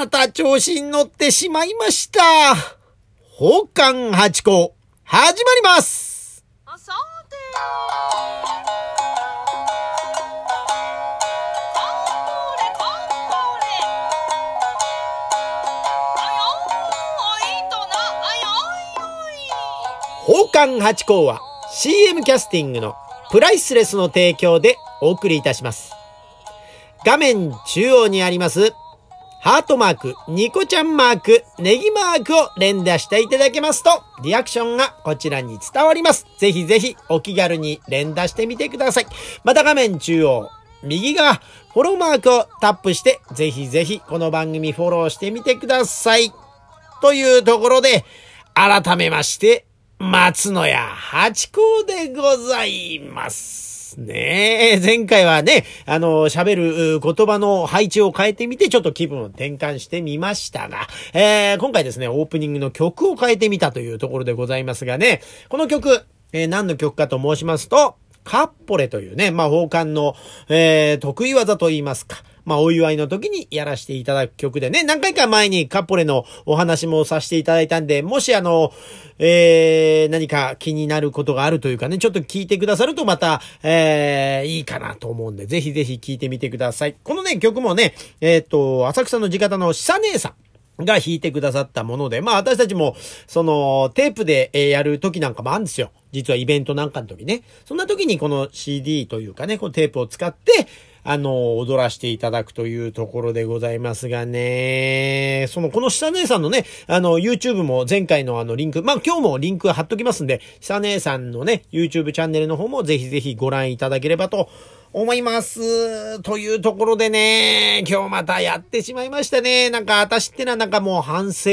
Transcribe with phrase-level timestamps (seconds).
[0.00, 2.22] また調子に乗ってしまいました。
[3.38, 6.42] 宝冠八甲、始まります
[6.78, 6.94] さ
[7.28, 7.36] て。
[20.26, 21.42] 宝冠八甲は
[21.74, 22.94] CM キャスティングの
[23.30, 25.92] プライスレスの提供でお送りいたします。
[27.04, 28.72] 画面中央にあります
[29.40, 33.90] ハートマーク、ニコちゃんマーク、ネギマークを連打していただけますと、
[34.22, 36.26] リアクションがこちらに伝わります。
[36.36, 39.06] ぜひぜひお気軽に連打してみてください。
[39.42, 40.50] また画面中央、
[40.82, 41.40] 右側、
[41.72, 46.34] フォローマークをタップして、ぜひぜひこの番組フォローしてみてください。
[47.00, 48.04] というところで、
[48.52, 49.64] 改めまして、
[49.98, 53.79] 松野屋八甲でございます。
[53.98, 70.14] ねえ、 前回はね、あの、喋る言葉の配置を変えてみて、ちょっと気分を転換してみましたが、えー今回ですね、オープニングの曲を変えてみたというところでございますがね、この曲、えー何の曲かと申しますと、カッポレというね、まあ、宝冠の、
[70.48, 72.22] えー得意技と言いますか。
[72.44, 78.72] まあ、お祝いの時にやらせていただく曲でね、何回か前にカポレのお話もさせていただいたんで、もしあの、
[79.18, 86.96] えー、何か気になることがあるというかね、ちょっと聞いてくださるとまた、えー、いいかなと思うんで、ぜひぜひ聞いてみてください。
[87.02, 90.34] このね、曲もね、えっ、と、浅草の地方の久姉さん。
[90.84, 92.96] が弾いてくださったもので、まあ私たちも、
[93.26, 95.90] その、テープでやる時なんかもあるんですよ。
[96.12, 97.42] 実はイベントなんかの時ね。
[97.64, 100.66] そんな時にこの CD というかね、このテープを使って、
[101.04, 114.48] あの、踊らせていただくというところでございますがね、その、この久姉さんのね、あの、YouTube も前回のあのリンク、まあ今日もリンク貼っときますんで、久姉さんのね、YouTube チャンネルの方もぜひぜひご覧いただければと
[114.92, 116.20] 思います。
[116.22, 119.70] というところでね、今日またやってしまいましたね。
[119.70, 121.50] なんか私ってのはなんかもう反省、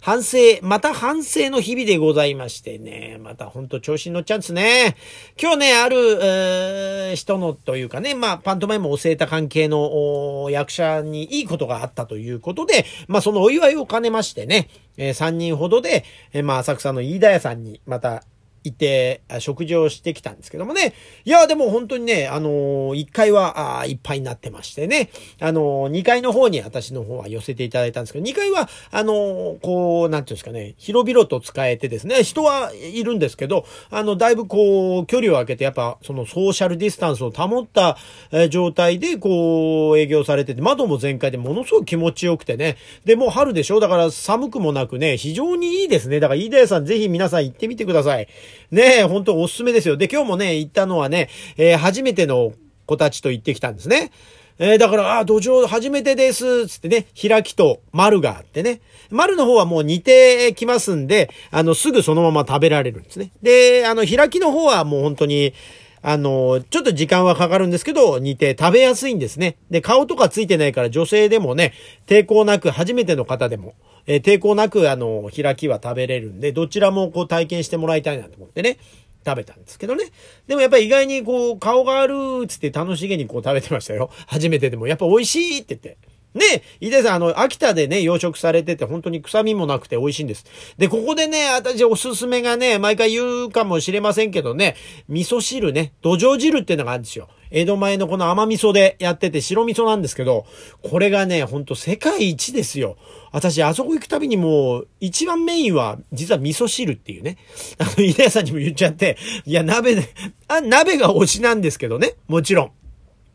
[0.00, 4.96] 反省、また反省の日々でございましてね、またほんと調子に乗っちゃうんですね。
[5.40, 18.24] 今日ね、ある、えー人のというかね、まあパント前も教えた関係の役者にいいことがあったということで、まあそのお祝いを兼ねましてね、え3人ほどで、えーまあ浅草の飯田屋さんにまた
[18.64, 20.94] いて、食事をしてきたんですけどもね。
[21.24, 25.10] いや、でも本当にね、あのー、1階は、あいっぱいになってましてね。
[25.40, 37.96] あのー、2階の方に私の方は寄せていただいたんですけど、2階は、あのーこう、なんていうんですかね、広々と使えてですね、人はいるんですけど、あの、だいぶこう、距離を空けて、やっぱ、そのソーシャルディスタンスを保った、
[38.32, 42.76] え状態で、こう、営業されてて、窓も全開でものすごく気持ちよくてね。
[43.04, 43.80] で、もう春でしょ？
[43.80, 46.20] だから寒くもなくね、非常にいいですね。
[46.20, 48.28] だから、飯田屋さんぜひ皆さん行ってみてください。
[48.70, 49.96] ねえ、本当おすすめですよ。
[49.96, 52.52] で、今日もね、行ったのはね、えー初めての
[52.86, 54.10] 子たちと行ってきたんですね。
[54.58, 58.80] えーだから、あ、土壌初めてです、つってね、開きと丸があってね。
[59.10, 63.32] 丸の方はもう煮てきますんで、あの、すぐそのまま食べられるんですね。
[63.42, 65.54] で、あの、開きの方はもう本当に、
[66.02, 69.56] あの、ちょっと時間はかかるんですけど、煮て食べやすいんですね。
[69.70, 71.74] で、顔とかついてないから女性でもね、
[72.06, 73.74] 抵抗なく、初めての方でも、
[74.06, 78.78] えー抵抗なく、あの、開きは食べれるんで、どちらもこう体験してもらいたいなと思ってね。
[79.24, 80.06] 食べたんですけどね。
[80.46, 84.10] でもやっぱり意外にこう、顔があるっつって楽しげにこう食べてましたよ。
[84.26, 84.86] 初めてでも。
[84.86, 85.98] やっぱ美味しいって言って。
[86.32, 86.44] ね
[86.80, 90.46] え、井出さん、あの、秋田でね、養殖されてて、本当に臭みもなくて美味しいんです。
[90.78, 94.76] で、ここでね、私おすすめがね、毎回言うかもしれませんけどね、
[95.08, 97.28] 味噌汁ね、土壌汁っていうのがあるんですよ。
[97.50, 100.46] 江戸前のこの甘味噌でやってて白味噌なんですけど、
[100.82, 102.96] これがね、ほんと世界一ですよ。
[103.32, 107.38] 私、あそこ行くたびにもう、一番メインは、実は味噌汁っていうね。
[107.78, 110.08] あの、井出さんにも言っちゃって、いや、鍋で、
[110.48, 112.70] あ、鍋が推しなんですけどね、もちろん。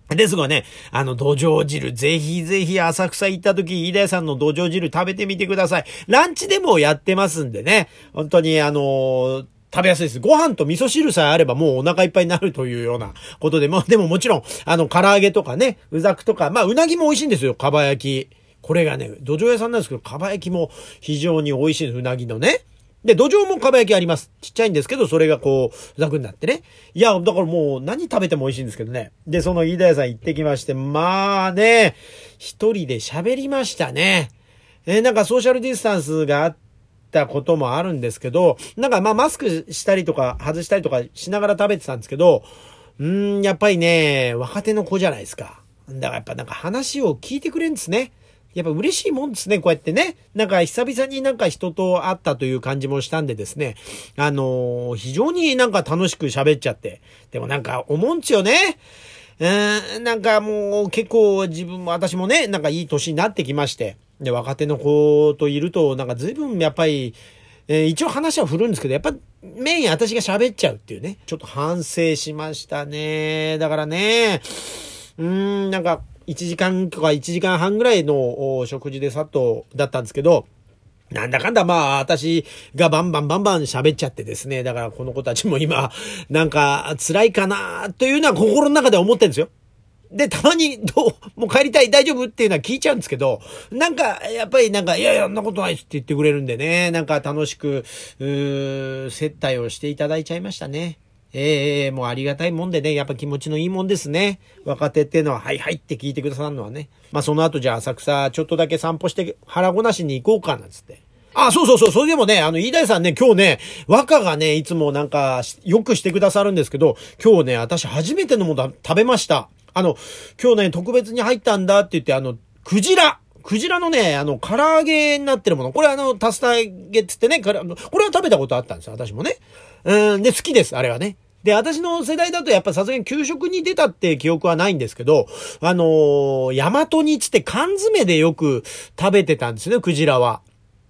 [0.09, 5.85] ですがね、あの、土壌汁、ぜひぜひ浅草行った時、飯田屋さんの土壌汁食べてみてください。
[6.07, 10.21] ランチでもやってますんでね、本当にあのー食べやすいです。
[10.21, 18.35] ご飯と味噌汁さえあればもうお腹いっぱいになるというようなことで、もでももちろん、あの、唐揚げとかね、うざくとか、まあ、うなぎも美味しいんですよ、かば焼き。
[18.61, 22.61] これがね、土壌屋さんなんですけど、かば焼きも非常に美味しいです、うなぎのね。
[23.03, 24.31] で、土壌もかば焼きあります。
[24.41, 26.63] ちっちゃいんですけど、それがこう、ザクになってね。
[26.93, 29.11] いや、だからもう何食べても美味しいんですけどね。
[29.27, 31.95] で、その飯田屋さん行ってきまして、まあね、
[32.39, 34.31] 一人で喋りましたね。
[34.87, 36.64] えーなんかソーシャルディスタンスがあって
[37.15, 42.43] たこともあるんですけど、なんかまあマスクしたりとか外したりとかしながら食べてたんですけど、
[42.99, 45.61] うん、やっぱりね、若手の子じゃないですか。
[45.87, 48.11] だからやっぱなんか話を聞いてくれんですね。
[48.53, 50.15] やっぱ嬉しいもんですね、こうやってね。
[50.33, 53.75] なんか久々になんか人と会ったという感じもしたんでですね。
[54.17, 57.01] あのー非常になんか楽しく喋っちゃって。
[57.31, 58.77] でもなんか思うんですよね。
[59.39, 63.97] うん、なんかもう結構自分も私もね、なんかいい年になってきまして。
[64.19, 67.13] で、若手の子といると、なんか随分やっぱり、
[67.67, 71.17] えー一応話は振るんですけど、やっぱメイン私が喋っちゃうっていうね。
[71.25, 73.57] ちょっと反省しましたね。
[73.57, 74.41] だからね、
[75.17, 80.47] うーん、なんか、1時間とか1時間半ぐらいの食事でさっとだったんですけど、
[81.11, 84.63] なんだかんだまあ、私がバンバンバンバン喋っちゃってですね。
[84.63, 85.91] だからこの子たちも今、
[86.29, 89.49] なんか辛いかなというのは心の中で思ってるんですよ。
[90.15, 92.25] で、たまに、どう、もう帰りたい、大丈夫？
[92.25, 97.83] っていうのは聞いちゃうんですけど、なんか、やっぱりなんか、いやいや、そんなことないって言ってくれるんでね、なんか楽しく、
[98.19, 100.99] うー接待をしていただいちゃいましたね。
[101.33, 104.39] ええもうありがたいもんでね、やっぱ気持ちのいいもんですね。
[104.63, 106.87] 若手っていうのは、はいはいって聞いてくださるのはね。
[107.11, 111.01] まあその後じゃあ浅草ちょっとだけ散歩して腹ごなしに行こうかなんつって。
[111.33, 119.49] あ、そうそうそう、それでもね、あの、飯田さんね、今日ね、和歌がね、いつもなんか、よくしてくださるんですけど、今日ね、私初めてのもの食べました。
[119.75, 119.97] あの、
[120.41, 125.71] 今日ね、特別に入ったんだって言って、あの、クジラクジラのね、あの、唐揚げになってるもの。
[125.71, 127.65] これあの、タスタ揚げっつってね、これは
[128.11, 129.37] 食べたことあったんですよ、私もね。
[129.83, 131.17] うん、で、好きです、あれはね。
[131.43, 135.27] で、私の世代だとやっぱさすがに給食に出たって記憶はないんですけど、
[135.61, 138.63] あのー、大和煮つって缶詰でよく
[138.99, 140.41] 食べてたんですね、クジラは。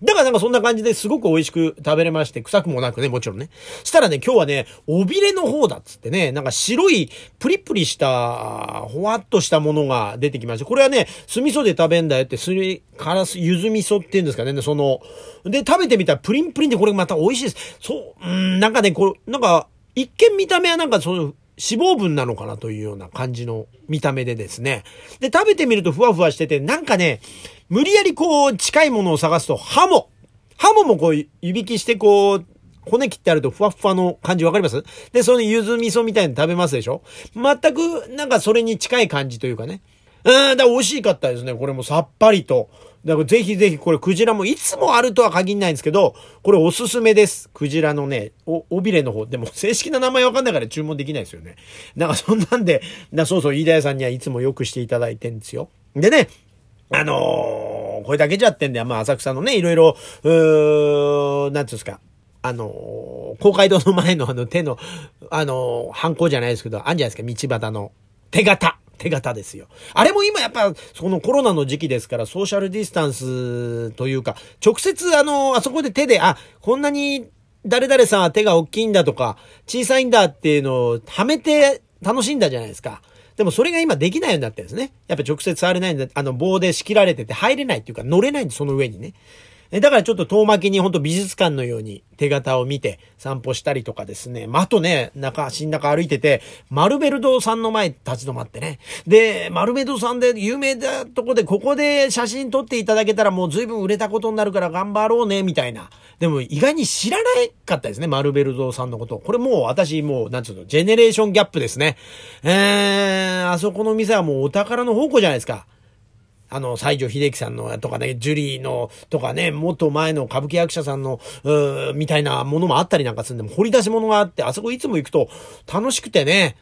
[0.04, 3.50] だからなんかそんな感じですごく美味しく食べれまして、臭くもなくね、もちろんね。
[3.84, 7.10] したらね、今日はね、尾びれの方だっつってね、なんか白い、
[7.40, 10.66] プリプリした、ほわっとしたものが出てきました。
[10.66, 15.00] これはね、酢味噌で食べんだよって、すり、からす、ゆず味噌っていうんですかね、その、
[15.46, 17.78] で、食べてみたらプリンプリンでこれまた美味しいです。
[17.80, 24.84] そう、うん、なんかね、こう、なんか、一見見た目はなんかその、脂肪分なのかなというような感じの見た目でですね。
[25.20, 27.22] で、食べてみるとふわふわしてて、なんかね、
[27.70, 30.10] 無理やりこう、近いものを探すと、ハモ
[30.58, 32.46] ハモもこう、湯引きしてこう、
[32.82, 34.84] 骨切ってあるとふわふわの感じわかります？
[35.12, 37.02] で、その柚子味噌みたいに食べますでしょ？
[37.34, 39.82] 全く、なんかそれに近い感じというかね。
[40.24, 41.54] うん、だ美味しかったですね。
[41.56, 42.70] これもさっぱりと。
[43.06, 47.50] だからぜひぜひこれクジラもいつもあるとは限らないんですけど、これおすすめです。
[47.54, 49.28] クジラのね、お、尾びれの方。
[49.28, 51.56] でも正式な名前わかんないから注文できないですよね。
[51.96, 52.82] なんかそんなんで、
[53.12, 55.70] なそうそう、飯田屋さんにはいつもよくしていただいてんですよ。
[55.96, 56.30] でね、
[56.90, 57.76] あのー
[58.06, 62.00] これだけじゃってんで、まあ、浅草のね、いろいろ、うーなんつうんですか、
[62.44, 62.68] あの
[63.40, 64.78] 公会堂の前のあの手の、
[65.32, 67.92] あのー、犯行じゃないですけど、あんじゃないですか、道端の
[68.30, 68.78] 手形。
[68.96, 69.68] 手形ですよ。
[69.94, 77.28] あれも今やっぱ、そのコロナの時期ですから、ソーシャルディスタンスというか、直接あの、あそこで手で、あ、こんなに
[77.66, 79.38] 誰々さんは手が大きいんだとか、
[79.68, 83.02] 小さいんだっていうのをはめて楽しんだじゃないですか。
[83.36, 84.94] でもそれが今できないようになってるんですね。
[85.08, 89.14] やっぱ直接触れないんだ、あの棒で仕切られてて入れないっていうか乗れないんで、その上にね。
[89.72, 94.48] えだからちょっと遠巻きに本当美術館のように手形を見て散歩したりとかですね。
[94.48, 98.80] まあ、とね、中、新中歩いてて、マルベル堂さんの前立ち止まってね。
[99.08, 105.90] で、マルベル堂さんで有名なとこで、ここで写真撮っていただけたらもう随分売れたことになるから頑張ろうね、みたいな。
[106.20, 107.24] でも意外に知らな
[107.66, 109.20] かったですね、マルベル堂さんのこと。
[109.20, 111.98] これもう私もう、なんつうの、ジェネレーションギャップですね。
[112.44, 115.66] えー、あそこの店はもうお宝の宝庫じゃないですか。
[116.50, 125.30] あの、西城秀樹さんのとかね、ジュリーのとかね、もっと前の歌舞伎役者さんの、うーみたいなものもあったりなんかするんで、掘り出し物があって、あそこいつも行くと
[125.72, 126.56] 楽しくてね、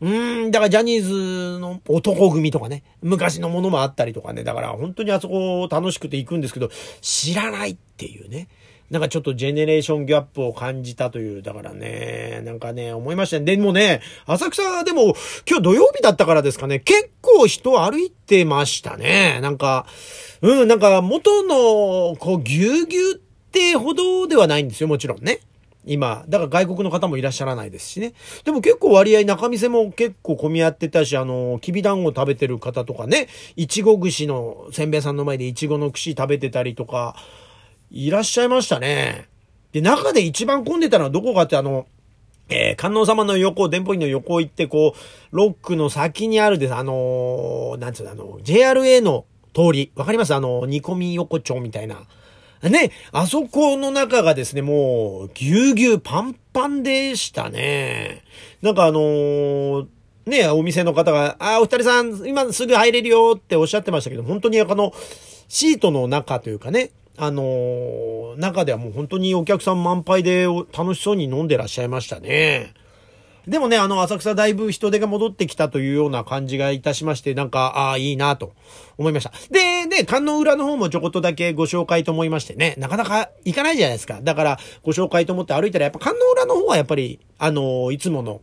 [0.00, 8.48] うん、だからジャニーズの男組とかね、昔のものもあったりとかね、だから本当にあそこ楽しくて行くんですけど、知らないっていうね。
[8.90, 13.56] なんかちょっとジェネレーションギャップを感じたという、だからね、なんかね、思いましたね。
[13.56, 15.14] でもね、浅草でも
[15.48, 19.40] 今日土曜日だったからですかね、結構人歩いてましたね。
[19.42, 19.86] なんか、
[20.40, 23.18] うん、なんか元の、こう、ぎゅうぎゅうっ
[23.50, 25.40] てほどではないんですよ、もちろんね。
[25.86, 28.12] 今、だから外国の方もいらっしゃらないですしね。
[28.44, 37.16] でも結構割合中店も結構混み合ってたし、あの、きび団子食べてる方とかね、いちご串のせんべいさんの前でいちごの串食べてたりとか、
[37.90, 39.28] いらっしゃいましたね。
[39.72, 41.86] で、中で一番混んでたのはどこかってあの、
[42.48, 50.34] えー、観音様の横、電報院の横行って、こう、ロックの先にあるです、あのーなんつうの、あの、JRA の通り、わかります？
[50.34, 52.06] あの、煮込み横丁みたいな。
[52.62, 58.22] ね、あそこの中がですね、もう、ぎゅうぎゅうパンパンでしたね。
[58.62, 59.86] なんかあのー
[60.26, 64.92] ね、お店の方が、あ、お二人さん、今すぐ入れるよっておっしゃってましたけど、本当にあの、
[65.48, 72.74] シートの中というかね、あのー中ではもう本当にお客さん満杯で楽しそうに飲んでらっしゃいましたね。
[73.46, 78.54] でもね、あの、浅草だいぶ人手が戻ってきたというような感じがいたしまして、なんか、ああ、いいなと
[78.98, 79.32] 思いました。
[79.52, 84.18] で、ね、観音裏の方もちょこっとだけご紹介と思いましてね、なかなか行かないじゃないですか。
[84.20, 88.40] だから、ご紹介と思って歩いたら、やっぱ観音裏の方はやっぱり、あの、いつもの、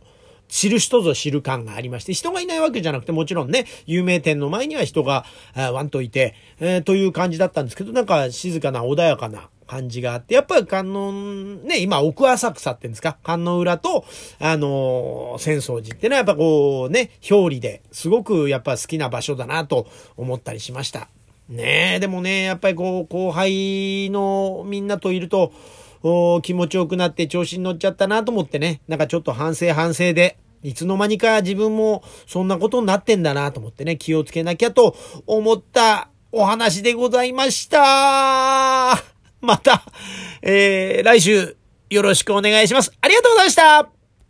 [0.48, 5.24] 知る人ぞ知る感がありまして、人がいないわけじゃなくて、もちろんね、有名店の前には人が、
[5.54, 14.04] ワンといて、えーという感じだったんですけど、なんか静かな穏やかな感じがあって、やっぱり観音、ね、今、奥浅草って言うんですか観音裏と、
[14.38, 19.86] あのー、浅草寺ってのはやっぱこうね、表裏ですごくやっぱ好きな場所だなと
[20.16, 21.08] 思ったりしました。
[21.48, 25.52] ねえ、でもね、やっぱりこう、後輩のみんなといると、
[26.06, 34.94] お気持ちよくなって調子に乗っちゃったなと思ってね、なんかちょっと反省反省で、いつの間にか自分もそんなことになってんだなと思ってね、気をつけなきゃと
[35.26, 39.02] 思ったお話でございました。
[39.40, 39.82] また、
[40.42, 41.56] えー、来週
[41.88, 42.92] よろしくお願いします。
[43.00, 43.93] ありがとうございました